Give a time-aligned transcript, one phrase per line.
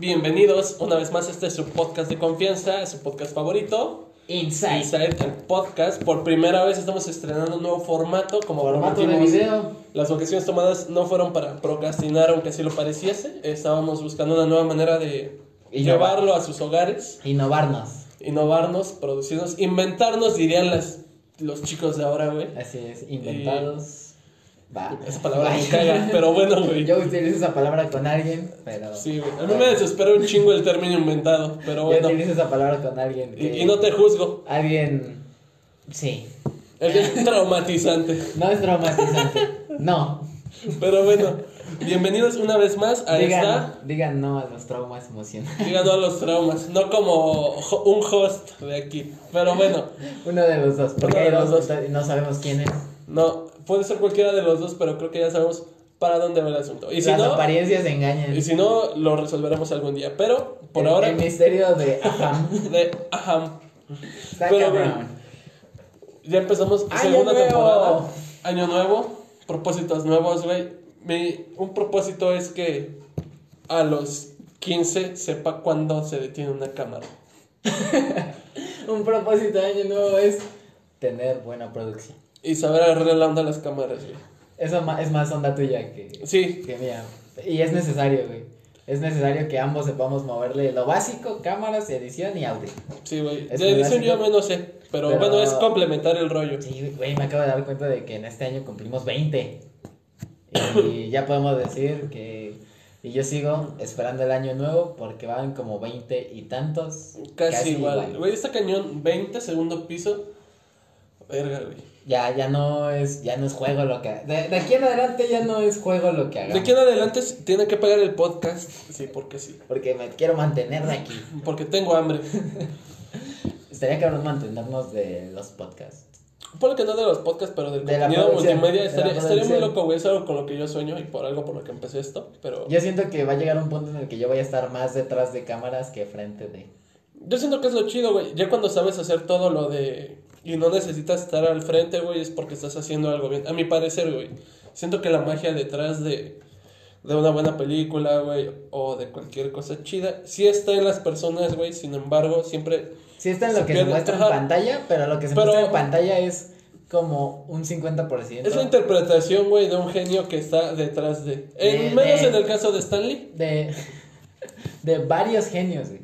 [0.00, 1.28] Bienvenidos una vez más.
[1.28, 4.12] Este es su podcast de confianza, es su podcast favorito.
[4.28, 4.78] Inside.
[4.78, 6.00] Inside, el podcast.
[6.04, 8.38] Por primera vez estamos estrenando un nuevo formato.
[8.46, 9.72] Como Formato de video.
[9.94, 13.40] Las vacaciones tomadas no fueron para procrastinar, aunque así lo pareciese.
[13.42, 15.40] Estábamos buscando una nueva manera de
[15.72, 15.82] Innovar.
[16.10, 17.88] llevarlo a sus hogares, Innovarnos.
[18.20, 21.00] innovarnos, producirnos, inventarnos, dirían las,
[21.40, 22.46] los chicos de ahora, güey.
[22.56, 24.07] Así es, inventados.
[24.76, 24.98] Va.
[25.06, 26.84] Esa palabra me caga, pero bueno, güey.
[26.84, 28.94] Yo utilizo esa palabra con alguien, pero.
[28.94, 29.30] Sí, güey.
[29.42, 32.08] A mí me desespera un chingo el término inventado, pero Yo bueno.
[32.08, 33.34] utilizo esa palabra con alguien.
[33.38, 34.44] Y, no te juzgo.
[34.46, 35.22] Alguien.
[35.90, 36.26] Sí.
[36.80, 38.22] Es traumatizante.
[38.36, 39.48] No es traumatizante.
[39.78, 40.20] No.
[40.80, 41.36] Pero bueno,
[41.80, 43.78] bienvenidos una vez más a Digan, esta.
[43.84, 45.58] digan no a los traumas emocionales.
[45.66, 47.52] Llegando a los traumas, no como
[47.84, 49.12] un host de aquí.
[49.32, 49.84] Pero bueno,
[50.26, 50.92] Uno de los dos.
[50.92, 51.78] Porque Uno de hay los dos dos.
[51.86, 52.70] y no sabemos quién es.
[53.06, 55.62] no, puede ser cualquiera de los dos, pero creo que ya sabemos
[56.00, 56.90] para dónde va el asunto.
[56.90, 58.36] Y si Las no, apariencias engañan.
[58.36, 60.16] y si no, lo resolveremos algún día.
[60.16, 62.00] Pero por El- ahora, El misterio de.
[62.02, 62.48] Ajá.
[62.72, 62.90] de.
[64.32, 64.72] Está Pero,
[66.24, 67.46] Ya empezamos Año segunda nuevo.
[67.48, 68.00] temporada.
[68.42, 69.18] Año nuevo.
[69.46, 70.68] Propósitos nuevos, güey.
[71.04, 72.98] Mi, un propósito es que
[73.68, 74.30] a los
[74.60, 77.06] 15 sepa cuándo se detiene una cámara.
[78.88, 80.38] Un propósito de año nuevo es
[80.98, 82.16] tener buena producción.
[82.42, 84.16] Y saber agarrarle la onda a las cámaras, güey.
[84.56, 87.04] Eso es más onda tuya que, Sí, que mía.
[87.46, 88.42] Y es necesario, güey.
[88.86, 92.68] Es necesario que ambos sepamos moverle lo básico, cámaras, edición y audio.
[93.04, 93.46] sí, güey.
[93.46, 94.78] De edición yo menos sé.
[94.90, 96.60] Pero, Pero- bueno, es complementar el rollo.
[96.62, 99.60] Sí, güey, me acabo de dar cuenta de que en este año cumplimos 20.
[100.82, 102.56] Y ya podemos decir que...
[103.02, 107.16] Y yo sigo esperando el año nuevo porque van como 20 y tantos.
[107.36, 108.16] Casi, igual.
[108.16, 109.02] Güey, está cañón.
[109.04, 110.24] 20, segundo piso.
[111.28, 111.76] Verga, güey.
[112.06, 114.08] Ya, ya no es, ya no es juego lo que...
[114.26, 116.54] De, de aquí en adelante ya no es juego lo que hagamos.
[116.54, 118.70] De aquí en adelante tiene que pagar el podcast.
[118.90, 119.58] Sí, porque sí.
[119.68, 121.20] Porque me quiero mantener de aquí.
[121.44, 122.20] Porque tengo hambre.
[123.70, 126.08] Estaría cabrón mantenernos de los podcasts.
[126.58, 129.60] Por que no de los podcasts, pero del De contenido multimedia de estaría, estaría muy
[129.60, 129.98] loco, güey.
[129.98, 132.30] Es algo con lo que yo sueño y por algo por lo que empecé esto.
[132.40, 134.38] Pero yo, Yo siento que va a llegar un punto en el que yo voy
[134.38, 136.66] a estar más detrás de cámaras que frente de.
[137.38, 138.34] siento que es lo chido, güey.
[138.34, 140.18] Ya cuando sabes hacer todo lo de.
[140.44, 143.46] Y no necesitas estar al frente, güey, es porque estás haciendo algo bien.
[143.46, 144.30] A mi parecer, güey.
[144.72, 146.40] Siento que la magia detrás de.
[147.04, 151.54] De una buena película, güey, o de cualquier cosa chida, sí está en las personas,
[151.54, 151.72] güey.
[151.72, 152.92] Sin embargo, siempre.
[153.18, 155.66] Sí está en lo que se muestra en pantalla, pero lo que se Pero- muestra
[155.66, 156.52] en pantalla es
[156.90, 158.46] como un 50%.
[158.48, 161.48] Es la interpretación, güey, de un genio que está detrás de.
[161.56, 163.32] En, De- menos de- en el caso de Stanley.
[163.36, 163.74] de,
[164.82, 166.00] de varios genios, güey.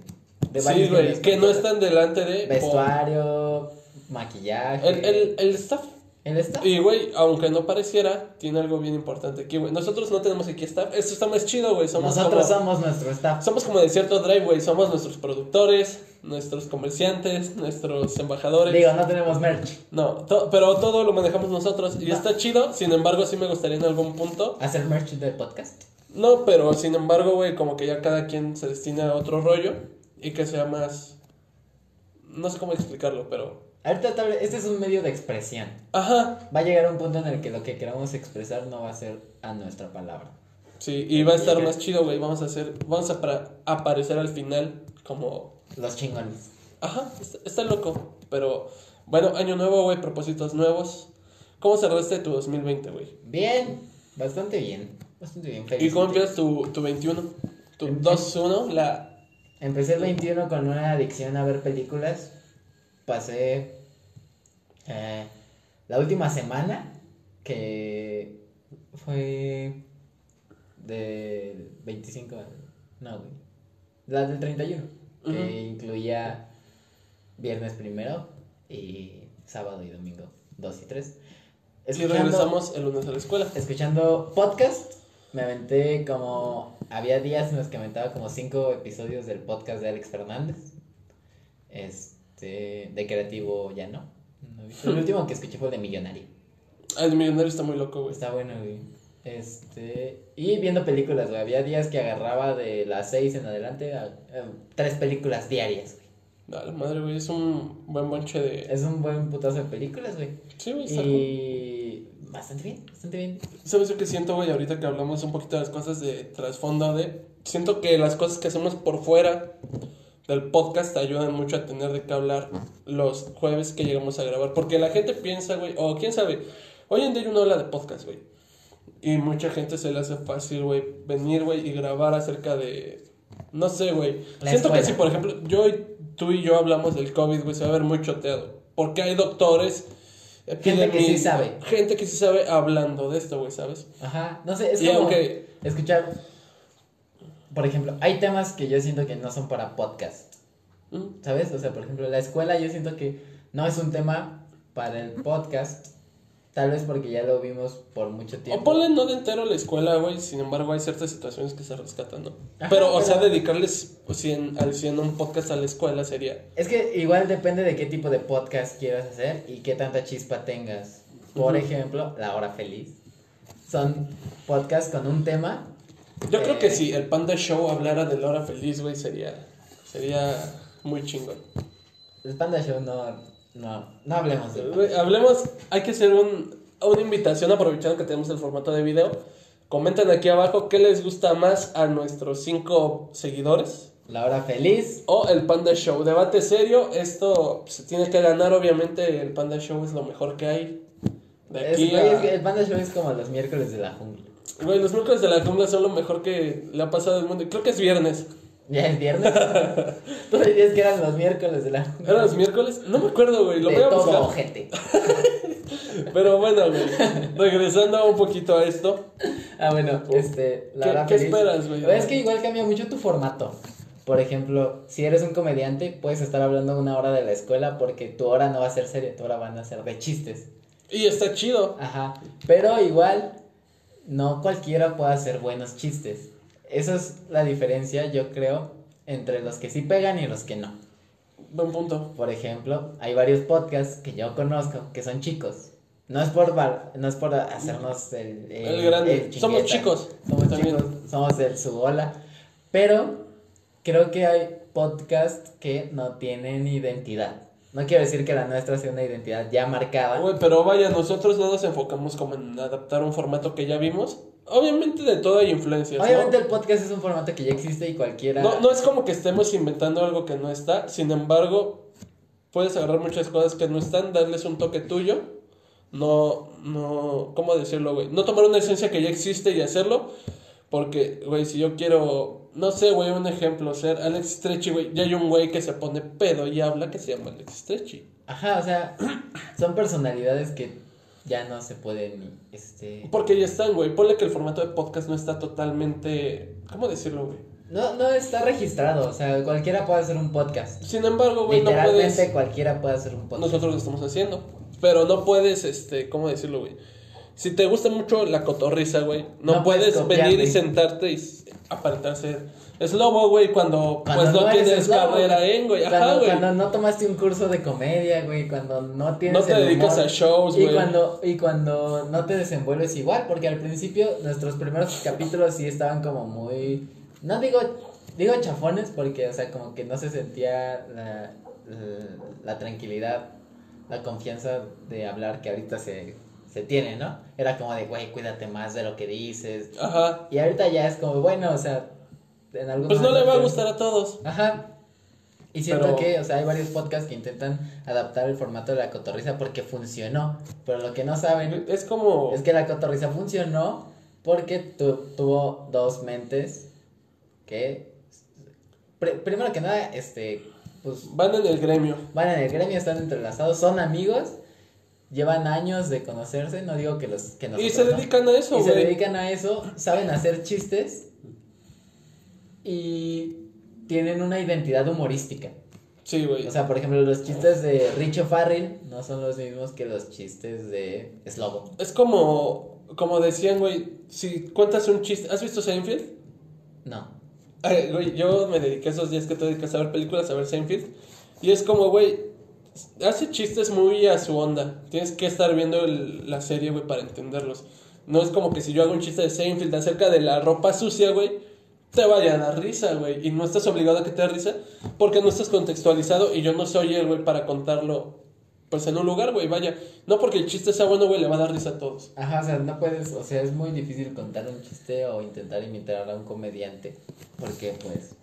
[0.52, 2.46] De Sí, güey, que no están delante de.
[2.46, 3.72] Vestuario,
[4.10, 4.88] maquillaje.
[4.88, 5.82] El, el, el staff.
[6.25, 6.65] el staff.
[6.65, 9.72] Y, güey, aunque no pareciera, tiene algo bien importante aquí, güey.
[9.72, 10.94] Nosotros no tenemos aquí staff.
[10.94, 11.88] Esto está más chido, güey.
[11.88, 13.44] Somos Nosotros como, somos nuestro staff.
[13.44, 14.60] somos como de cierto drive, güey.
[14.60, 18.72] Somos nuestros productores, nuestros comerciantes, nuestros embajadores.
[18.72, 19.78] Digo, no tenemos merch.
[19.91, 21.97] No, to- pero todo lo manejamos nosotros.
[22.00, 22.14] Y No.
[22.14, 22.72] está chido.
[22.72, 24.56] Sin embargo, sí me gustaría en algún punto.
[24.60, 25.84] Hacer merch del podcast.
[26.14, 29.72] No, pero sin embargo, güey, como que ya cada quien se destina a otro rollo.
[30.22, 31.16] Y que sea más.
[32.28, 33.63] No sé cómo explicarlo, pero.
[33.84, 35.68] Ahorita tal vez- este es un medio de expresión.
[35.92, 36.48] Ajá.
[36.54, 38.94] Va a llegar un punto en el que lo que queramos expresar no va a
[38.94, 40.30] ser a nuestra palabra.
[40.78, 42.18] Sí, y va a estar más chido, güey.
[42.18, 46.50] Vamos a hacer, vamos a para- aparecer al final como, Los chingones.
[46.80, 48.16] ajá, está, está loco.
[48.30, 48.68] Pero
[49.06, 51.08] bueno, año nuevo, güey, propósitos nuevos.
[51.60, 53.08] ¿Cómo cerraste tu 2020, güey?
[53.24, 53.80] Bien,
[54.16, 54.98] bastante bien.
[55.20, 55.92] Bastante bien, ¿Y feliz.
[55.92, 57.22] cómo empiezas tu, tu 21?
[57.78, 59.10] Tu Em- 2-1, la...
[59.60, 62.32] Empecé el 21 con una adicción a ver películas.
[63.06, 63.70] Pasé
[64.87, 65.26] eh,
[65.88, 66.92] la última semana
[67.42, 68.41] que
[68.94, 69.82] fue
[70.78, 72.37] de 25,
[73.00, 73.31] no, güey.
[74.06, 74.82] La del 31,
[75.25, 75.38] que Ujú.
[75.38, 76.48] incluía
[77.38, 78.28] viernes primero
[78.69, 80.25] y sábado y domingo
[80.59, 81.14] 2 y 3.
[81.88, 83.47] Y regresamos el lunes a la escuela.
[83.54, 84.94] escuchando podcast,
[85.32, 86.78] me aventé como.
[86.91, 90.56] Había días en los que aventaba como cinco episodios del podcast de Alex Fernández.
[91.69, 92.13] Este.
[92.46, 94.05] De creativo ya no.
[94.56, 94.91] no he visto.
[94.91, 96.23] El último que escuché fue el de Millonario.
[96.96, 98.14] Ah, El millonario está muy loco, güey.
[98.14, 98.79] Está bueno, güey.
[99.25, 100.20] Este.
[100.37, 101.41] Y viendo películas, güey.
[101.41, 104.44] Había días que agarraba de las seis en adelante a, eh,
[104.75, 106.05] tres películas diarias, güey.
[106.46, 108.67] La madre, güey, es un buen bonche de...
[108.70, 110.29] Es un buen putazo de películas, güey.
[110.58, 111.11] Sí, güey, está cool.
[111.11, 112.08] Y.
[112.31, 113.38] Bastante bien, bastante bien.
[113.62, 114.50] ¿Sabes lo que siento, güey?
[114.50, 117.23] Ahorita que hablamos un poquito de las cosas de trasfondo de...
[117.44, 119.52] Siento que las cosas que hacemos por fuera
[120.29, 122.50] del podcast ayudan mucho a tener de qué hablar
[122.87, 124.55] los jueves que llegamos a grabar.
[124.55, 126.43] Porque la gente piensa, güey, o quién sabe,
[126.88, 128.19] hoy en día uno habla de podcast, güey.
[129.03, 133.05] Y mucha gente se le hace fácil, güey, venir, güey, y grabar acerca de
[133.53, 134.21] No sé, güey.
[134.43, 135.85] Siento que si, por ejemplo, yo y
[136.17, 138.62] tú y yo hablamos del COVID, güey, se va a ver muy choteado.
[138.75, 139.87] Porque hay doctores,
[140.62, 141.53] Gente que sí sabe.
[141.65, 143.87] Gente que sí sabe hablando de esto, güey, ¿sabes?
[144.03, 146.12] Ajá, no sé, es Y como aunque- escuchar,
[147.54, 150.34] por ejemplo, hay temas que yo siento que no son para podcast,
[150.90, 151.22] Mm.
[151.22, 151.50] ¿sabes?
[151.52, 153.20] O sea, por ejemplo, la escuela yo siento que
[153.52, 155.86] no es un tema para el podcast,
[156.52, 158.60] tal vez porque ya lo vimos por mucho tiempo.
[158.60, 161.74] O ponle no de entero la escuela, güey, sin embargo hay ciertas situaciones que se
[161.76, 162.30] rescatan, ¿no?
[162.60, 166.04] Ajá, pero, o pero- sea, dedicarles pues, 100, al 100 un podcast a la escuela
[166.04, 166.44] sería...
[166.54, 170.44] Es que igual depende de qué tipo de podcast quieras hacer y qué tanta chispa
[170.44, 171.02] tengas.
[171.34, 171.64] Por Ujú.
[171.64, 172.90] ejemplo, La Hora Feliz.
[173.68, 174.08] Son
[174.46, 175.66] podcasts con un tema.
[176.31, 179.35] Yo creo que si el Panda Show hablara de la hora feliz, güey, sería,
[179.85, 180.35] sería
[180.82, 181.37] muy chingón.
[182.25, 183.17] El Panda Show no,
[183.55, 188.31] no, no hablemos de Güey, Hablemos, hay que hacer un, una invitación aprovechando que tenemos
[188.31, 189.12] el formato de video.
[189.69, 193.93] Comenten aquí abajo qué les gusta más a nuestros cinco seguidores.
[194.06, 195.03] La Hora Feliz.
[195.06, 196.05] O el Panda Show.
[196.05, 196.91] Debate serio.
[196.93, 199.21] Esto se tiene que ganar, obviamente.
[199.23, 200.87] El Panda Show es lo mejor que hay.
[201.49, 202.35] De Es- aquí güey, es que a...
[202.35, 204.25] el Panda Show es como los miércoles de la jungla.
[204.62, 207.44] Güey, los miércoles de la jungla son lo mejor que le ha pasado al mundo.
[207.50, 208.26] Creo que es viernes.
[208.69, 209.32] Ya es viernes.
[210.31, 212.11] Tú decías que eran los miércoles de la jungla.
[212.12, 212.81] ¿Eran los miércoles?
[212.87, 213.61] No me acuerdo, güey.
[213.61, 214.20] Lo de voy a todo buscar.
[214.23, 214.70] ojete.
[216.12, 216.82] Pero bueno, güey.
[217.37, 219.06] Regresando un poquito a esto.
[219.58, 220.73] Ah, bueno, este.
[220.75, 221.35] La ¿Qué- qué Feliz.
[221.35, 221.85] esperas, güey?
[221.90, 223.55] Es que igual cambia mucho tu formato.
[224.05, 228.08] Por ejemplo, si eres un comediante, puedes estar hablando una hora de la escuela porque
[228.08, 230.49] tu hora no va a ser seria, tu hora van a ser de chistes.
[230.90, 231.76] Y está chido.
[231.81, 232.14] Ajá.
[232.47, 233.32] Pero igual,
[234.06, 236.30] no cualquiera puede hacer buenos chistes.
[236.70, 238.72] Esa es la diferencia, yo creo,
[239.06, 240.72] entre los que sí pegan y los que no.
[241.52, 242.12] Buen punto.
[242.16, 245.70] Por ejemplo, hay varios podcasts que yo conozco que son chicos.
[246.08, 249.30] No es por val- no es por hacernos el, El grande.
[249.32, 250.10] Somos chicos.
[250.28, 250.76] Somos También.
[250.76, 252.12] chicos, somos el su ola.
[252.70, 253.24] Pero
[253.84, 257.44] creo que hay podcasts que no tienen identidad.
[257.75, 260.21] No quiero decir que la nuestra sea una identidad ya marcada.
[260.21, 264.21] Güey, pero vaya, nosotros no nos enfocamos como en adaptar un formato que ya vimos.
[264.47, 266.05] Obviamente de todo hay influencias, ¿no?
[266.05, 268.43] Obviamente el podcast es un formato que ya existe y cualquiera...
[268.43, 271.91] No, no es como que estemos inventando algo que no está, sin embargo,
[272.53, 275.23] puedes agarrar muchas cosas que no están, darles un toque tuyo,
[275.91, 278.06] no, no, ¿cómo decirlo, güey?
[278.09, 280.11] No tomar una esencia que ya existe y hacerlo,
[280.71, 285.04] porque, güey, si yo quiero, no sé, güey, un ejemplo, ser Alex Stretchy, güey, ya
[285.04, 288.06] hay un güey que se pone pedo y habla que se llama Alex Stretchy.
[288.26, 288.96] Ajá, o sea,
[289.58, 290.72] son personalidades que
[291.24, 293.08] ya no se pueden, este...
[293.10, 297.26] Porque ya están, güey, ponle que el formato de podcast no está totalmente, ¿cómo decirlo,
[297.26, 297.38] güey?
[297.70, 300.82] No, no está registrado, o sea, cualquiera puede hacer un podcast.
[300.82, 302.30] Sin embargo, güey, no Literalmente puedes...
[302.30, 303.40] cualquiera puede hacer un podcast.
[303.40, 304.44] Nosotros lo estamos haciendo.
[304.80, 306.76] Pero no puedes, este, ¿cómo decirlo, güey?
[307.34, 311.18] Si te gusta mucho la cotorriza, güey, no, No puedes puedes venir y sentarte y
[312.15, 315.50] ser es lobo, güey, cuando, Cuando pues no, tienes carrera güey.
[315.56, 315.85] en, güey.
[315.85, 316.26] Ajá, güey.
[316.26, 319.94] cuando no tomaste un curso de comedia, güey, cuando no tienes No te el dedicas
[319.94, 320.06] humor.
[320.06, 320.75] a shows, y güey.
[320.75, 326.03] cuando y cuando no te desenvuelves igual, porque al principio nuestros primeros capítulos sí estaban
[326.03, 326.88] como muy
[327.23, 327.61] no digo
[328.19, 331.32] digo chafones porque o sea, como que no se sentía la,
[331.69, 332.06] la,
[332.44, 333.26] la tranquilidad,
[333.88, 336.17] la confianza de hablar que ahorita se
[336.54, 337.18] se tiene, ¿no?
[337.36, 339.70] Era como de, güey, cuídate más de lo que dices.
[339.80, 340.28] Ajá.
[340.30, 341.86] Y ahorita ya es como, bueno, o sea,
[342.52, 344.20] en algunos Pues no le va a gustar a todos.
[344.24, 344.66] Ajá.
[345.52, 348.78] Y siento Pero- que, o sea, hay varios podcasts que intentan adaptar el formato de
[348.78, 350.38] la cotorriza porque funcionó.
[350.64, 352.32] Pero lo que no saben Es como...
[352.32, 353.87] es que la cotorriza funcionó
[354.23, 356.68] porque tu- tuvo dos mentes
[357.46, 357.92] que,
[359.00, 360.40] pri- primero que nada, este,
[360.84, 361.96] pues Van en el gremio.
[362.14, 364.28] van en el gremio, están entrelazados, son amigos,
[365.14, 367.97] llevan años de conocerse, no digo que los que Y nosotros se no.
[367.97, 368.85] dedican a eso, y se güey.
[368.85, 371.09] dedican a eso, saben hacer chistes
[372.62, 373.37] y
[373.87, 375.50] tienen una identidad humorística.
[376.02, 376.47] Sí, güey.
[376.47, 380.11] O sea, por ejemplo, los chistes de Richo Farrell no son los mismos que los
[380.11, 381.71] chistes de Slobo.
[381.78, 382.75] Es como...
[382.97, 385.28] Como decían, güey, si cuentas un chiste...
[385.30, 386.02] ¿Has visto Seinfeld?
[386.85, 387.09] No.
[387.62, 390.44] Ay, güey, yo me dediqué esos días que te dedicas a ver películas, a ver
[390.44, 390.85] Seinfeld.
[391.40, 392.34] Y es como, güey,
[393.07, 394.83] hace chistes muy a su onda.
[394.90, 397.64] Tienes que estar viendo la serie, güey, para entenderlos.
[398.07, 400.73] No es como que si yo hago un chiste de Seinfeld acerca de la ropa
[400.73, 401.38] sucia, güey,
[401.90, 403.26] te vaya a dar risa, güey.
[403.26, 404.54] Y no estás obligado a que te dé risa
[404.99, 408.19] porque no estás contextualizado y yo no soy el, güey, para contarlo,
[408.69, 409.78] pues en un lugar, güey, vaya.
[410.07, 412.12] No porque el chiste sea bueno, güey, le va a dar risa a todos.
[412.16, 415.62] Ajá, o sea, no puedes, o sea, es muy difícil contar un chiste o intentar
[415.62, 416.95] imitar a un comediante.
[417.38, 418.16] Porque, pues,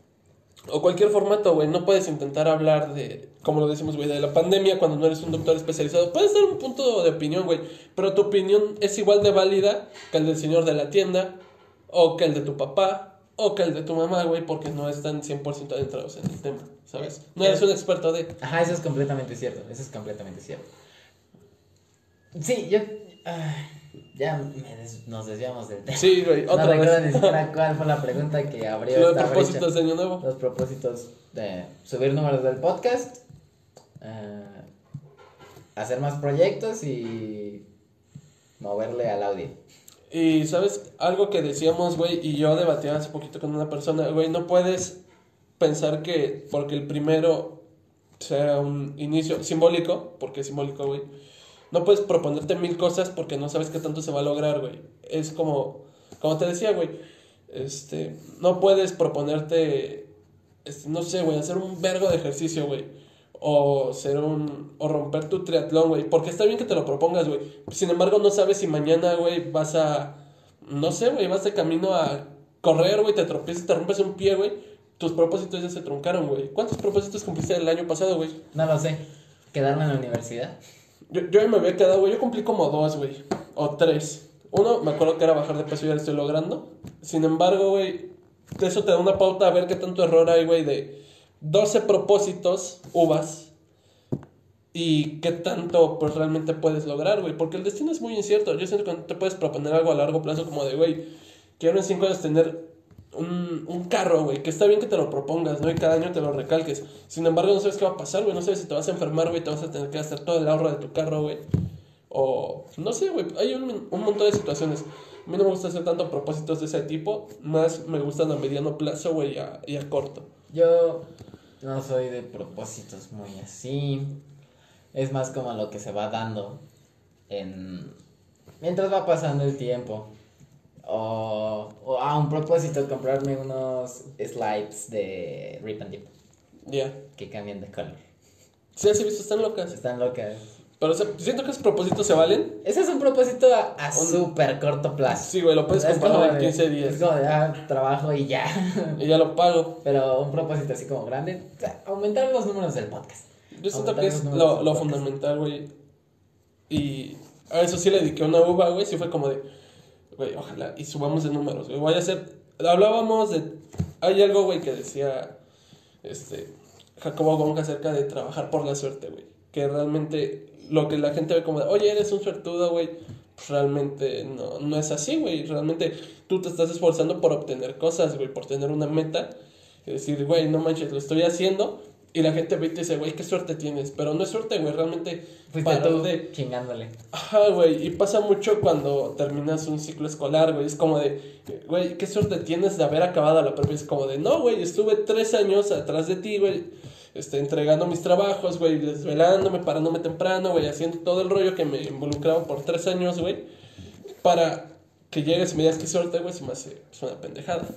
[0.67, 1.67] O cualquier formato, güey.
[1.67, 5.21] No puedes intentar hablar de, como lo decimos, güey, de la pandemia cuando no eres
[5.21, 6.13] un doctor especializado.
[6.13, 7.59] Puedes dar un punto de opinión, güey.
[7.95, 11.35] Pero tu opinión es igual de válida que el del señor de la tienda,
[11.87, 14.87] o que el de tu papá, o que el de tu mamá, güey, porque no
[14.87, 17.23] están 100% adentrados en el tema, ¿sabes?
[17.33, 18.27] No eres un experto de...
[18.41, 19.61] Ajá, eso es completamente cierto.
[19.69, 20.69] Eso es completamente cierto.
[22.39, 22.79] Sí, yo.
[23.25, 23.80] ay,
[24.15, 25.97] ya me des- nos desviamos del tema.
[25.97, 27.05] Sí, güey, no otra recuerdo vez.
[27.07, 29.75] ni siquiera cuál fue la pregunta que abrió Los esta propósitos brecha.
[29.75, 30.21] de año nuevo.
[30.23, 33.17] Los propósitos de subir números del podcast,
[34.01, 34.45] eh,
[35.75, 37.65] hacer más proyectos y
[38.59, 39.47] moverle al audio.
[40.11, 40.91] Y, ¿sabes?
[40.97, 45.01] Algo que decíamos, güey, y yo debatía hace poquito con una persona, güey, no puedes
[45.57, 47.61] pensar que porque el primero
[48.19, 51.01] sea un inicio simbólico, porque es simbólico, güey,
[51.71, 54.81] no puedes proponerte mil cosas porque no sabes qué tanto se va a lograr, güey.
[55.09, 55.85] Es como,
[56.19, 56.89] como te decía, güey,
[57.51, 60.07] este, no puedes proponerte,
[60.65, 62.85] este, no sé, güey, hacer un vergo de ejercicio, güey.
[63.43, 64.75] O ser un.
[64.77, 66.07] O romper tu triatlón, güey.
[66.07, 67.39] Porque está bien que te lo propongas, güey.
[67.71, 70.15] Sin embargo, no sabes si mañana, güey, vas a.
[70.69, 72.27] No sé, güey, vas de camino a
[72.61, 74.51] correr, güey, te tropiezas, te rompes un pie, güey.
[74.99, 76.49] Tus propósitos ya se truncaron, güey.
[76.49, 78.29] ¿Cuántos propósitos cumpliste el año pasado, güey?
[78.53, 78.97] No lo sé.
[79.51, 80.59] Quedarme en la universidad.
[81.11, 82.13] Yo, yo me había quedado, güey.
[82.13, 83.23] Yo cumplí como dos, güey.
[83.55, 84.29] O tres.
[84.51, 86.69] Uno, me acuerdo que era bajar de peso y ya lo estoy logrando.
[87.01, 88.11] Sin embargo, güey,
[88.61, 91.03] eso te da una pauta a ver qué tanto error hay, güey, de
[91.41, 93.51] 12 propósitos, uvas.
[94.73, 97.35] Y qué tanto, pues, realmente puedes lograr, güey.
[97.35, 98.57] Porque el destino es muy incierto.
[98.57, 101.05] Yo siento que te puedes proponer algo a largo plazo como de, güey,
[101.59, 102.70] quiero en 5 años tener
[103.13, 104.43] un, un carro, güey.
[104.43, 105.69] Que está bien que te lo propongas, ¿no?
[105.69, 106.83] Y cada año te lo recalques.
[107.07, 108.33] Sin embargo, no sabes qué va a pasar, güey.
[108.33, 109.43] No sabes si te vas a enfermar, güey.
[109.43, 111.39] Te vas a tener que gastar todo el ahorro de tu carro, güey.
[112.09, 113.25] O, no sé, güey.
[113.37, 114.83] Hay un, un montón de situaciones.
[115.25, 117.27] A mí no me gusta hacer tanto propósitos de ese tipo.
[117.41, 120.23] Más me gustan a mediano plazo, güey, y y a corto.
[120.53, 121.03] Yo
[121.61, 124.05] no soy de propósitos muy así.
[124.93, 126.59] Es más como lo que se va dando
[127.29, 127.93] en
[128.61, 130.07] mientras va pasando el tiempo.
[130.85, 136.05] O, o a un propósito comprarme unos slides de Rip and Dip
[136.65, 136.91] Ya.
[137.15, 137.93] que cambian de color.
[138.75, 139.71] Sí, así visto, están locas.
[139.73, 140.35] Están locas.
[140.79, 142.59] Pero o sea, siento que esos propósitos se valen.
[142.65, 145.29] Ese es un propósito a, a Un- súper corto plazo.
[145.29, 146.93] Sí, güey, lo puedes comprar en de- 15 días.
[146.95, 148.45] Es como de ah, trabajo y ya.
[148.97, 149.79] Y ya lo pago.
[149.83, 153.25] Pero un propósito así como grande, o sea, aumentar los números del podcast.
[153.61, 155.67] Yo siento que es lo, lo fundamental, güey.
[156.69, 157.15] Y
[157.51, 158.85] a eso sí le dediqué una uva, güey.
[158.87, 159.39] Sí fue como de,
[160.17, 160.73] güey, ojalá.
[160.77, 161.79] Y subamos de números, güey.
[161.79, 162.25] Voy a hacer.
[162.59, 163.43] Hablábamos de.
[164.01, 165.37] Hay algo, güey, que decía.
[166.03, 166.47] Este.
[166.99, 169.25] Jacobo Wong acerca de trabajar por la suerte, güey.
[169.51, 172.89] Que realmente lo que la gente ve como de, oye, eres un suertudo, güey.
[173.35, 175.45] Pues realmente no, no es así, güey.
[175.45, 175.93] Realmente
[176.27, 178.31] tú te estás esforzando por obtener cosas, güey.
[178.31, 179.31] Por tener una meta.
[179.85, 181.81] Y decir, güey, no manches, lo estoy haciendo.
[182.13, 183.91] Y la gente ve y te dice, güey, qué suerte tienes.
[183.91, 184.73] Pero no es suerte, güey.
[184.73, 186.89] Realmente Fuiste de- chingándole.
[187.11, 191.97] Ajá, güey, y pasa mucho cuando terminas un ciclo escolar, güey, es como de, güey,
[191.97, 195.33] qué suerte tienes de haber acabado la prepa, es como de, no, güey, estuve tres
[195.33, 196.63] años atrás de ti, güey,
[197.13, 201.81] este, entregando mis trabajos, güey, desvelándome, parándome temprano, güey, haciendo todo el rollo que me
[201.83, 203.43] involucraba por tres años, güey,
[204.21, 204.69] para
[205.09, 207.67] que llegues y me digas qué suerte, güey, se me hace es una pendejada.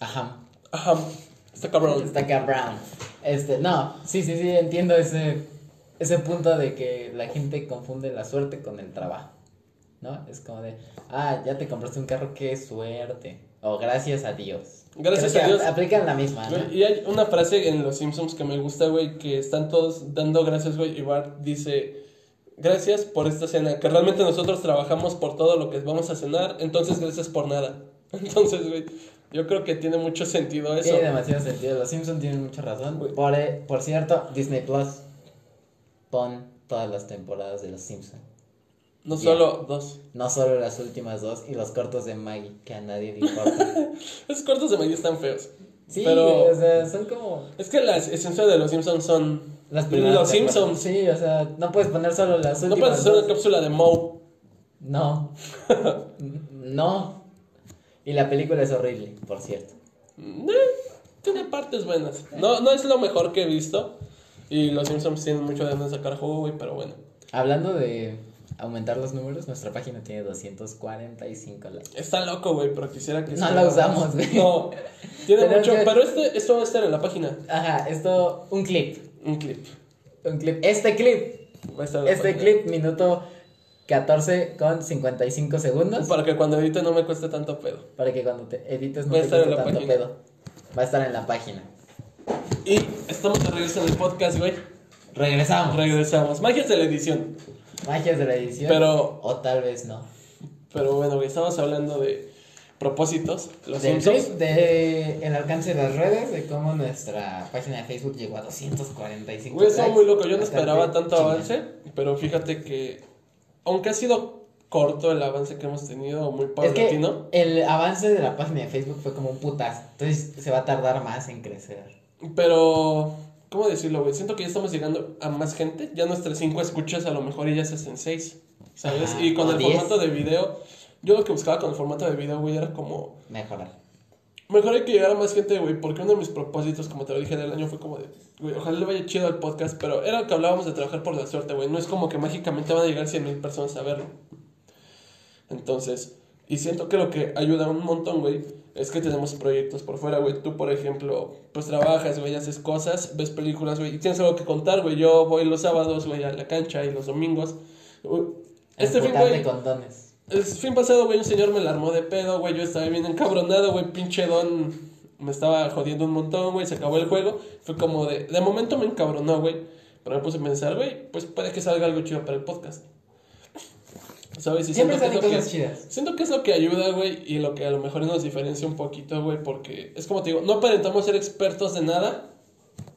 [0.00, 0.36] Ajá.
[0.72, 0.94] Ajá,
[1.64, 2.02] está cabrón.
[2.04, 2.76] Está cabrón.
[3.22, 5.42] Este, no, sí, sí, sí, entiendo ese,
[5.98, 9.30] ese punto de que la gente confunde la suerte con el trabajo.
[10.00, 10.26] ¿No?
[10.30, 10.76] Es como de,
[11.10, 13.38] ah, ya te compraste un carro, qué suerte.
[13.60, 14.84] O gracias a Dios.
[14.96, 15.60] Gracias Creo a Dios.
[15.60, 19.18] ap- Aplican la misma, Y hay una frase en Los Simpsons que me gusta, güey,
[19.18, 22.02] que están todos dando gracias, güey, y Bart dice,
[22.56, 26.56] gracias por esta cena, que realmente nosotros trabajamos por todo lo que vamos a cenar,
[26.60, 27.82] entonces gracias por nada.
[28.12, 28.86] Entonces, güey,
[29.32, 30.90] yo creo que tiene mucho sentido eso.
[30.90, 31.78] Tiene demasiado sentido.
[31.78, 32.98] Los Simpsons tienen mucha razón.
[33.14, 34.88] Por, eh, por cierto, Disney Plus.
[36.10, 38.22] Pon todas las temporadas de Los Simpsons.
[39.04, 40.00] No solo dos.
[40.12, 43.88] No solo las últimas dos y los cortos de Maggie, que a nadie le importa.
[44.28, 45.48] Esos cortos de Maggie están feos.
[45.88, 49.86] Sí, pero o sea, son como es que la esencia de Los Simpsons son las
[49.86, 50.14] primeras.
[50.14, 50.28] Los.
[50.30, 50.78] Simpsons.
[50.80, 52.78] Sí, o sea, no puedes poner solo las No últimas.
[52.90, 53.24] puedes hacer dos.
[53.24, 54.20] una cápsula de Moe.
[54.80, 55.32] No.
[56.52, 57.19] no.
[58.04, 59.74] Y la película es horrible, por cierto.
[60.18, 60.52] Eh,
[61.22, 62.24] tiene partes buenas.
[62.36, 63.98] No, no es lo mejor que he visto.
[64.48, 66.94] Y Los Simpsons tienen mucho de dónde sacar jugo, güey, pero bueno.
[67.32, 68.16] Hablando de
[68.58, 71.90] aumentar los números, nuestra página tiene 245 likes.
[72.00, 73.32] Está loco, güey, pero quisiera que...
[73.32, 74.34] No sea- la usamos, güey.
[74.34, 74.70] No,
[75.26, 75.72] tiene mucho...
[75.72, 77.38] que- Pero este, esto va a estar en la página.
[77.48, 78.98] Ajá, esto, un clip.
[79.24, 79.64] Un clip.
[80.24, 80.58] Un clip.
[80.62, 81.40] Este clip.
[81.78, 82.42] Va a estar en la Este página.
[82.42, 83.22] clip, minuto
[83.90, 86.06] 14 con 55 segundos.
[86.08, 87.88] Para que cuando edite no me cueste tanto pedo.
[87.96, 89.86] Para que cuando te edites no en cueste tanto página.
[89.94, 90.16] pedo.
[90.78, 91.62] Va a estar en la página.
[92.64, 92.76] Y
[93.08, 94.52] estamos de regreso en el podcast, güey.
[95.14, 95.74] Regresamos.
[95.76, 96.40] Regresamos.
[96.40, 97.36] Magias de la edición.
[97.88, 98.68] Magias de la edición.
[98.68, 100.06] Pero- O tal vez no.
[100.72, 102.30] Pero bueno, güey, estamos hablando de
[102.78, 104.38] propósitos, los Del Simpsons.
[104.38, 109.54] de el alcance de las redes, de cómo nuestra página de Facebook llegó a 245
[109.56, 110.00] Güey, estaba likes.
[110.00, 111.60] muy loco, yo no esperaba tanto avance,
[111.94, 113.00] pero fíjate que,
[113.70, 118.08] aunque ha sido corto el avance que hemos tenido, muy Es que paulatino, el avance
[118.08, 119.82] de la página de Facebook fue como un putazo.
[119.92, 121.84] Entonces se va a tardar más en crecer.
[122.36, 123.12] pero,
[123.50, 124.14] ¿cómo decirlo, güey?
[124.14, 127.48] Siento que ya estamos llegando a más gente, ya nuestras cinco escuchas a lo mejor
[127.48, 128.38] y ya se hacen seis,
[128.74, 129.10] ¿sabes?
[129.10, 129.74] Ajá, y con el diez.
[129.74, 130.60] formato de video,
[131.02, 133.79] yo lo que buscaba con el formato de video, güey, era como, Mejorar.
[134.50, 137.12] Mejor hay que llegar a más gente, güey, porque uno de mis propósitos, como te
[137.12, 138.06] lo dije del año, fue como de,
[138.40, 141.26] güey, ojalá le vaya chido al podcast, pero era que hablábamos de trabajar por la
[141.26, 144.06] suerte, güey, no es como que mágicamente van a llegar 100 mil personas a verlo.
[145.48, 146.16] Entonces,
[146.46, 150.18] y siento que lo que ayuda un montón, güey, es que tenemos proyectos por fuera,
[150.18, 150.42] güey.
[150.42, 154.44] Tú, por ejemplo, pues trabajas, güey, haces cosas, ves películas, güey, y tienes algo que
[154.44, 154.96] contar, güey.
[154.96, 157.54] Yo voy los sábados, güey, a la cancha y los domingos.
[158.02, 158.22] Güey,
[158.76, 160.09] Este fin, güey, con dones.
[160.30, 162.54] El fin pasado, güey, un señor me la armó de pedo, güey.
[162.56, 163.92] Yo estaba bien encabronado, güey.
[163.92, 164.72] Pinche don
[165.18, 166.66] me estaba jodiendo un montón, güey.
[166.66, 167.38] Se acabó el juego.
[167.62, 168.24] Fue como de.
[168.24, 169.56] De momento me encabronó, güey.
[170.02, 172.84] Pero me puse a pensar, güey, pues puede que salga algo chido para el podcast.
[174.38, 174.68] ¿Sabes?
[174.70, 175.86] Y Siempre siento que salen cosas que- chidas.
[175.90, 178.66] Siento que es lo que ayuda, güey, y lo que a lo mejor nos diferencia
[178.66, 182.30] un poquito, güey, porque es como te digo, no aparentamos ser expertos de nada,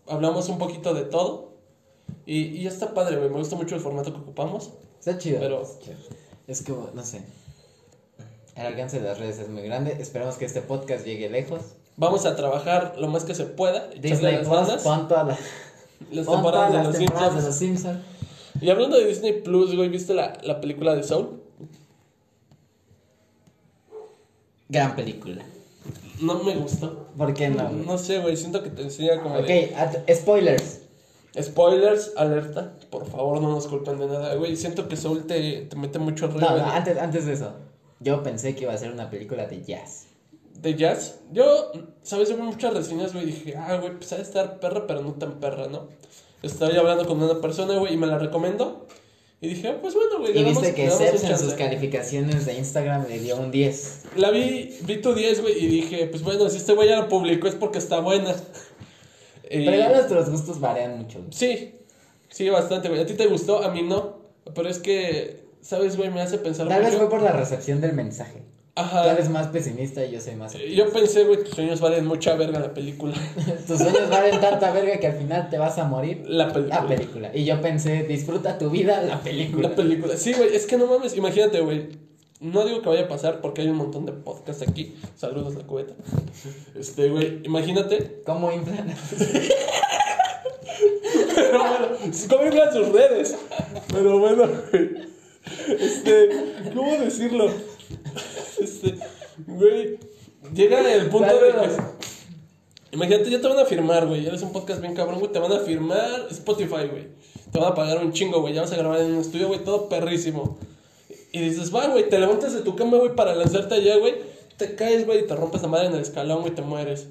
[0.07, 1.51] hablamos un poquito de todo,
[2.25, 4.69] y, y está padre, güey, me gusta mucho el formato que ocupamos.
[4.99, 5.39] Está chido.
[5.41, 5.97] Pero- Es chido.
[6.47, 7.21] Es como, no sé.
[8.55, 9.95] El alcance de las redes es muy grande.
[9.99, 11.61] Esperamos que este podcast llegue lejos.
[11.97, 15.39] Vamos a trabajar lo más que se pueda, Disney las Plus, pon todas las,
[16.11, 17.45] las pon temporadas todas de las los temporadas de Simpsons.
[17.45, 17.99] los Simpsons.
[18.61, 21.41] Y hablando de Disney Plus, güey, ¿viste la, la película de Soul?
[24.69, 25.43] Gran película.
[26.21, 27.07] No me gustó.
[27.17, 27.69] ¿Por qué no?
[27.69, 30.15] No sé, güey, siento que te enseña como Ok, de...
[30.15, 30.79] spoilers.
[31.41, 34.55] Spoilers, alerta, por favor no nos culpen de nada, güey.
[34.55, 37.53] Siento que Soul te, te mete mucho rollo No, antes, antes de eso.
[37.99, 40.07] Yo pensé que iba a ser una película de jazz.
[40.61, 41.19] de jazz.
[41.31, 41.71] Yo,
[42.03, 42.29] ¿sabes?
[42.29, 45.13] Yo vi muchas reseñas, güey, dije, ah, güey, pues ha de estar perra, pero no
[45.13, 45.87] tan perra, ¿no?
[46.43, 48.85] Estaba hablando con una persona, güey, y me la recomendó.
[49.41, 52.53] Y dije, ah, pues bueno, güey, Y viste que damos Seps en sus calificaciones de
[52.53, 54.03] Instagram le dio un 10.
[54.17, 57.07] La vi, vi tu 10, güey, y dije, pues bueno, si este güey ya la
[57.09, 58.35] publicó es porque está buena.
[59.53, 61.19] Y- Pero igual nuestros gustos varían mucho.
[61.31, 61.75] Sí,
[62.29, 63.01] sí, bastante, güey.
[63.01, 64.17] A ti te gustó, a mí no.
[64.55, 66.09] Pero es que, ¿sabes, güey?
[66.09, 68.41] Me hace pensar Tal vez fue por la recepción del mensaje.
[68.75, 69.11] Tú Ajá.
[69.11, 72.59] eres más pesimista y yo soy más Yo pensé, güey, tus sueños valen mucha verga
[72.59, 73.13] la película.
[73.67, 76.23] Tus sueños valen tanta verga que al final te vas a morir.
[76.27, 76.81] La película.
[76.81, 77.31] La película.
[77.35, 79.69] Y yo pensé, disfruta tu vida, la película.
[79.69, 80.17] La película.
[80.17, 81.89] Sí, güey, es que no mames, imagínate, güey.
[82.43, 84.97] No digo que vaya a pasar porque hay un montón de podcasts aquí.
[85.15, 85.93] Saludos, la cubeta.
[86.75, 88.21] Este, güey, imagínate.
[88.25, 88.93] ¿Cómo inflan?
[91.35, 91.87] Pero bueno,
[92.29, 93.37] ¿cómo inflan sus redes?
[93.87, 94.89] Pero bueno, güey.
[95.79, 96.29] Este,
[96.75, 97.49] ¿cómo decirlo?
[98.59, 98.95] Este,
[99.47, 99.97] güey,
[100.53, 101.69] llega el punto de que.
[102.91, 104.27] Imagínate, ya te van a firmar, güey.
[104.27, 105.31] Eres un podcast bien cabrón, güey.
[105.31, 107.07] Te van a firmar Spotify, güey.
[107.53, 108.53] Te van a pagar un chingo, güey.
[108.53, 110.57] Ya vas a grabar en un estudio, güey, todo perrísimo.
[111.33, 114.13] Y dices, va, güey, te levantas de tu cama, güey, para lanzarte allá, güey.
[114.55, 117.07] Te caes, güey, y te rompes la madre en el escalón, güey, te mueres.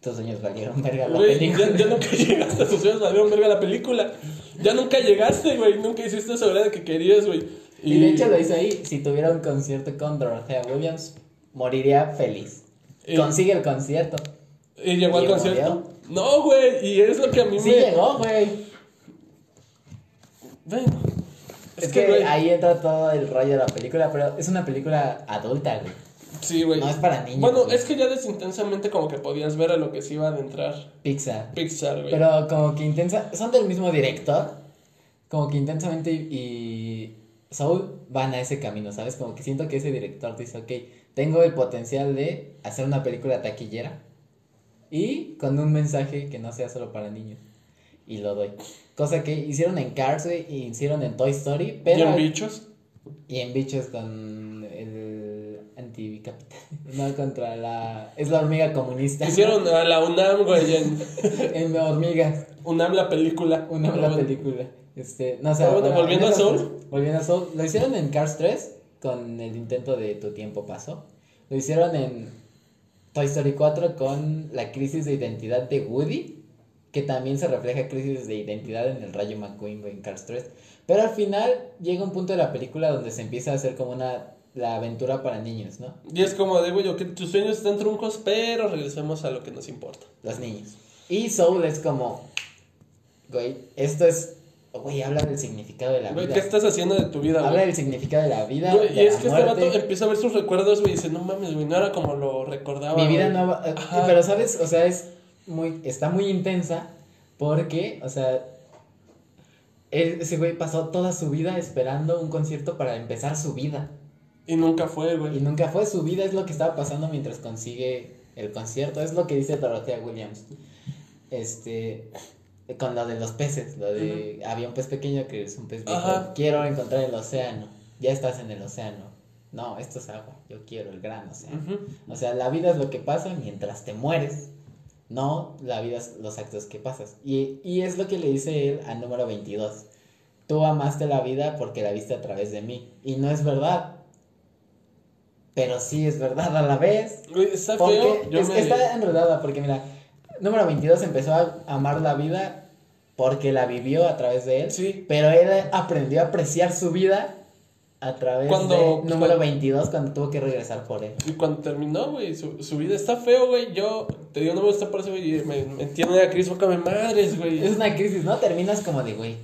[0.00, 1.68] Tus sueños valieron verga la Güey, película.
[1.70, 4.12] ya, ya nunca llegaste tus sueños, valieron verga la película.
[4.60, 5.78] Ya nunca llegaste, güey.
[5.78, 7.44] Nunca hiciste esa verdad que querías, güey.
[7.84, 8.80] Y de hecho lo hizo ahí.
[8.84, 11.14] Si tuviera un concierto con Dorothea Williams,
[11.52, 12.64] moriría feliz.
[13.06, 14.16] Y- Consigue el concierto.
[14.82, 15.82] Y llegó al ¿Y concierto.
[16.08, 17.74] No, güey, y es lo que a mí Sí me.
[17.76, 18.48] llegó, güey.
[20.64, 21.11] Bueno.
[21.76, 25.78] Es, que, ahí entra todo el rollo de la película, pero es una película adulta,
[25.78, 25.92] güey.
[26.40, 26.80] Sí, güey.
[26.80, 27.76] No es para niños, Bueno, güey.
[27.76, 30.74] es que ya desintensamente como que podías ver a lo que se iba a adentrar
[31.02, 31.52] Pixar.
[31.54, 32.10] Pixar, güey.
[32.10, 34.50] Pero como que intensa, son del mismo director.
[35.28, 37.16] Como que intensamente y, y
[37.50, 39.16] Soul van a ese camino, ¿sabes?
[39.16, 40.72] Como que siento que ese director dice, ok,
[41.14, 44.02] tengo el potencial de hacer una película taquillera
[44.90, 47.38] y con un mensaje que no sea solo para niños.
[48.06, 48.50] Y lo doy.
[49.02, 51.98] Cosa que hicieron en Cars, güey, y hicieron en Toy Story, pero...
[51.98, 52.68] ¿Y en bichos?
[53.26, 56.36] Y en Bichos con el anticapitán.
[56.92, 58.12] No, contra la...
[58.16, 59.26] Es la hormiga comunista.
[59.26, 60.98] Hicieron a la UNAM, güey, en
[61.52, 62.46] en hormigas.
[62.62, 63.66] UNAM la película.
[63.70, 64.28] Una Pero buena bueno.
[64.28, 64.70] película.
[64.94, 65.66] Este, no sé.
[65.66, 66.78] Bueno, volviendo a Soul.
[66.88, 67.48] Volviendo a Soul.
[67.56, 71.06] Lo hicieron en Cars 3 con el intento de Tu tiempo pasó.
[71.50, 72.30] Lo hicieron en
[73.12, 76.31] Toy Story 4 con la crisis de identidad de Woody,
[76.92, 80.44] que también se refleja crisis de identidad en el Rayo McQueen en Cars 3.
[80.86, 81.50] Pero al final
[81.80, 85.22] llega un punto de la película donde se empieza a hacer como una la aventura
[85.22, 85.94] para niños, ¿no?
[86.14, 89.50] Y es como de, güey, que tus sueños están truncos, pero regresemos a lo que
[89.50, 90.06] nos importa.
[90.22, 90.74] Los niños.
[91.08, 92.20] Y Soul es como,
[93.30, 94.34] güey, esto es
[94.74, 96.34] güey, habla del significado de la Güey, vida.
[96.34, 97.66] ¿qué estás haciendo de tu vida, Habla güey?
[97.66, 98.74] del significado de la vida.
[98.74, 99.64] Güey, de y es que este muerte.
[99.64, 102.14] vato empieza a ver sus recuerdos, güey, y dice, no mames, güey, no era como
[102.14, 102.96] lo recordaba.
[102.96, 103.36] Mi vida güey".
[103.36, 103.62] no va.
[103.66, 104.04] eh, Ajá.
[104.06, 104.58] Pero, ¿sabes?
[104.62, 105.08] O sea, es
[105.46, 105.80] muy.
[105.84, 106.88] Está muy intensa.
[107.38, 108.44] Porque, o sea.
[109.90, 113.90] él- Ese güey pasó toda su vida esperando un concierto para empezar su vida.
[114.46, 115.40] Y nunca fue, Y güey.
[115.40, 119.00] nunca fue su vida, es lo que estaba pasando mientras consigue el concierto.
[119.00, 120.44] Es lo que dice Dorothea Williams.
[121.30, 122.10] Este.
[122.78, 124.40] Con lo de los peces, lo de.
[124.46, 125.98] Había un pez pequeño que es un pez viejo.
[126.00, 126.32] Ajá.
[126.34, 127.66] Quiero encontrar el océano.
[128.00, 129.10] Ya estás en el océano.
[129.52, 130.34] No, esto es agua.
[130.48, 131.60] Yo quiero el gran océano.
[132.08, 134.48] O sea, la vida es lo que pasa mientras te mueres.
[135.12, 137.16] No, la vida los actos que pasas.
[137.24, 139.84] Y, y es lo que le dice él al número 22.
[140.46, 142.88] Tú amaste la vida porque la viste a través de mí.
[143.04, 143.96] Y no es verdad.
[145.54, 147.22] Pero sí es verdad a la vez.
[147.52, 148.30] Está Porque feo.
[148.30, 148.58] Yo es- me...
[148.58, 149.40] está enredada.
[149.42, 149.82] Porque mira,
[150.40, 152.70] número 22 empezó a amar la vida
[153.16, 154.70] porque la vivió a través de él.
[154.70, 155.04] Sí.
[155.08, 157.34] Pero él aprendió a apreciar su vida
[158.02, 161.12] a través Cuando- de pues, número cuando- 22 cuando tuvo que regresar por él.
[161.26, 163.72] Y cuando terminó, güey, su, su vida está feo, güey.
[163.72, 165.42] Yo te digo, no me gusta por eso, güey.
[165.44, 167.64] Me, me entiende la crisis, me madres, güey.
[167.64, 168.36] Es una crisis, ¿no?
[168.38, 169.36] Terminas como de, güey,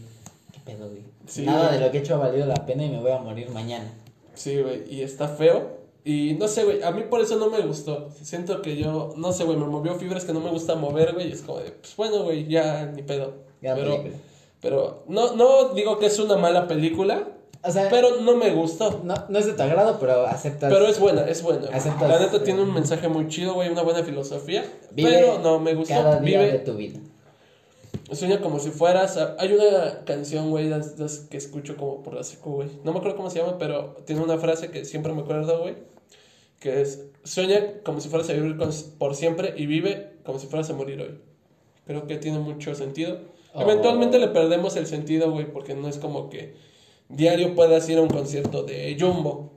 [0.53, 1.03] ¿qué pedo, güey?
[1.27, 1.79] Sí, Nada güey.
[1.79, 3.93] de lo que he hecho ha valido la pena y me voy a morir mañana.
[4.35, 5.79] Sí, güey, y está feo.
[6.05, 8.09] Y no sé, güey, a mí por eso no me gustó.
[8.23, 11.31] Siento que yo, no sé, güey, me movió fibras que no me gusta mover, güey.
[11.31, 13.35] Es como de, pues bueno, güey, ya ni pedo.
[13.61, 14.17] Gran pero, película.
[14.61, 17.29] pero no, no digo que es una mala película,
[17.63, 19.01] O sea, pero no me gustó.
[19.05, 20.73] no, no es de tu agrado, pero aceptas.
[20.73, 21.69] Pero es buena, es buena.
[21.73, 24.65] Aceptas, La neta eh, tiene un mensaje muy chido, güey, una buena filosofía.
[24.93, 25.95] Vive pero no me gustó.
[25.95, 27.01] Cada día Vive, de tu vida.
[28.13, 29.19] Sueña como si fueras.
[29.39, 32.69] Hay una canción, güey, las- las que escucho como por la secu, güey.
[32.85, 35.75] No me acuerdo cómo se llama, pero tiene una frase que siempre me acuerdo, güey.
[36.61, 40.47] Que es: Sueña como si fueras a vivir con- por siempre y vive como si
[40.47, 41.19] fueras a morir hoy.
[41.87, 43.19] Creo que tiene mucho sentido.
[43.53, 43.63] Oh.
[43.63, 46.55] Eventualmente le perdemos el sentido, güey, porque no es como que
[47.09, 49.53] diario puedas ir a un concierto de Jumbo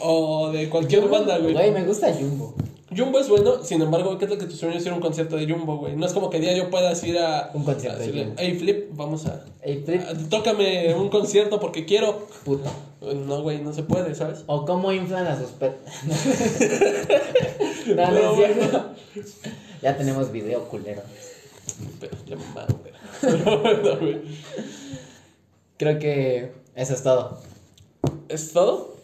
[0.00, 1.52] o de cualquier banda, güey.
[1.54, 2.54] Güey, me gusta Jumbo.
[2.96, 5.36] Jumbo es bueno, sin embargo, ¿qué tal que tu sueño es ir a un concierto
[5.36, 5.96] de Jumbo, güey?
[5.96, 7.50] No es como que diario puedas ir a...
[7.52, 8.40] Un concierto a de decirle, Jumbo.
[8.40, 9.44] Hey, Flip, vamos a...
[9.62, 12.28] Ey, Flip, a- Tócame un concierto porque quiero.
[12.44, 12.70] puto.
[13.00, 14.44] No, güey, no se puede, ¿sabes?
[14.46, 15.74] O cómo inflan a sus pet.
[17.88, 18.84] no, no, No, es güey, cierto.
[19.82, 21.02] Ya tenemos video culero.
[22.00, 22.92] Pero ya me mato, güey.
[23.20, 24.20] Pero bueno, güey.
[25.76, 27.38] Creo que eso es todo.
[28.28, 28.94] ¿Es todo?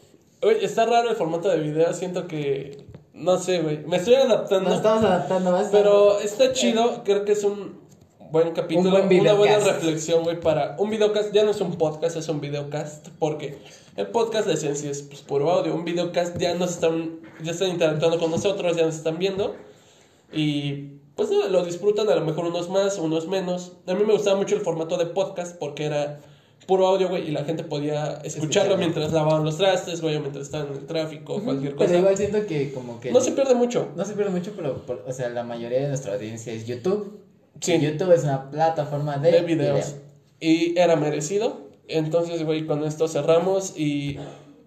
[0.43, 2.85] Oye, está raro el formato de video, siento que...
[3.13, 3.85] No sé, güey.
[3.87, 4.71] Me estoy adaptando.
[4.71, 5.69] Nos estamos adaptando más.
[5.71, 7.81] Pero está chido, creo que es un
[8.31, 11.77] buen capítulo, Un buen una buena reflexión, güey, para un videocast, ya no es un
[11.77, 13.59] podcast, es un videocast, porque
[13.97, 17.71] el podcast de esencia es pues, puro audio, un videocast ya nos están, ya están
[17.71, 19.57] interactuando con nosotros, ya nos están viendo,
[20.33, 23.73] y pues lo disfrutan a lo mejor unos más, unos menos.
[23.87, 26.21] A mí me gustaba mucho el formato de podcast, porque era
[26.66, 30.46] puro audio, güey, y la gente podía escucharlo mientras lavaban los trastes, güey, o mientras
[30.46, 31.87] estaban en el tráfico, cualquier cosa.
[31.87, 33.11] Pero igual siento que como que...
[33.12, 33.88] No se pierde mucho.
[33.96, 37.20] No se pierde mucho, pero, por- o sea, la mayoría de nuestra audiencia es YouTube.
[37.61, 37.73] Sí.
[37.75, 39.94] Y YouTube es una plataforma de, de videos.
[39.94, 40.11] video.
[40.40, 41.68] Y era merecido.
[41.88, 44.18] Entonces, güey, con esto cerramos y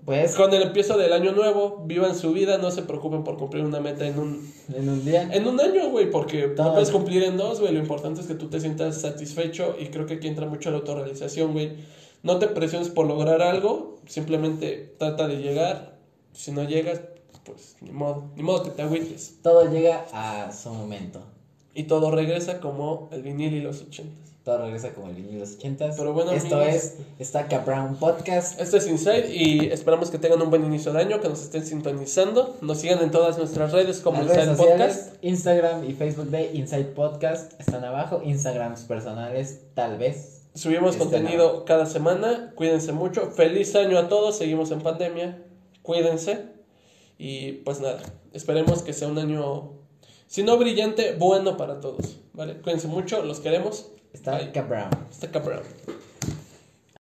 [0.06, 3.64] Pues, con el empiezo del año nuevo, vivan su vida, no se preocupen por cumplir
[3.64, 5.30] una meta en un, en un día...
[5.32, 6.68] en un año, güey, porque Todo.
[6.68, 7.74] no puedes cumplir en dos, güey.
[7.74, 10.78] Lo importante es que tú te sientas satisfecho y creo que aquí entra mucho la
[10.78, 11.78] autorrealización, güey.
[12.22, 15.98] No te presiones por lograr algo, simplemente trata de llegar.
[16.34, 17.02] Si no llegas,
[17.46, 19.40] pues ni modo, ni modo que te agüites.
[19.42, 21.22] Todo llega a su momento.
[21.74, 24.33] Y todo regresa como el vinil y los ochentas.
[24.44, 25.96] Todo regresa como el vinil de los ochentas.
[25.98, 26.76] Pero bueno, Esto amigos.
[26.76, 28.60] es Estaca Brown Podcast.
[28.60, 31.66] Esto es Inside y esperamos que tengan un buen inicio de año, que nos estén
[31.66, 32.58] sintonizando.
[32.60, 35.24] Nos sigan en todas nuestras redes como Las redes Inside sociales, Podcast.
[35.24, 38.22] Instagram y Facebook de Inside Podcast están abajo.
[38.26, 40.42] Instagrams personales, tal vez.
[40.56, 42.52] Subimos Estén contenido cada semana.
[42.56, 43.32] Cuídense mucho.
[43.32, 44.38] Feliz año a todos.
[44.38, 45.42] Seguimos en pandemia.
[45.84, 46.48] Cuídense.
[47.18, 48.02] Y pues nada,
[48.34, 49.72] esperemos que sea un año,
[50.28, 52.18] si no brillante, bueno para todos.
[52.34, 52.58] ¿Vale?
[52.62, 53.24] Cuídense mucho.
[53.24, 53.88] Los queremos.
[54.62, 54.90] Brown.
[55.10, 55.62] Hasta acá, bro.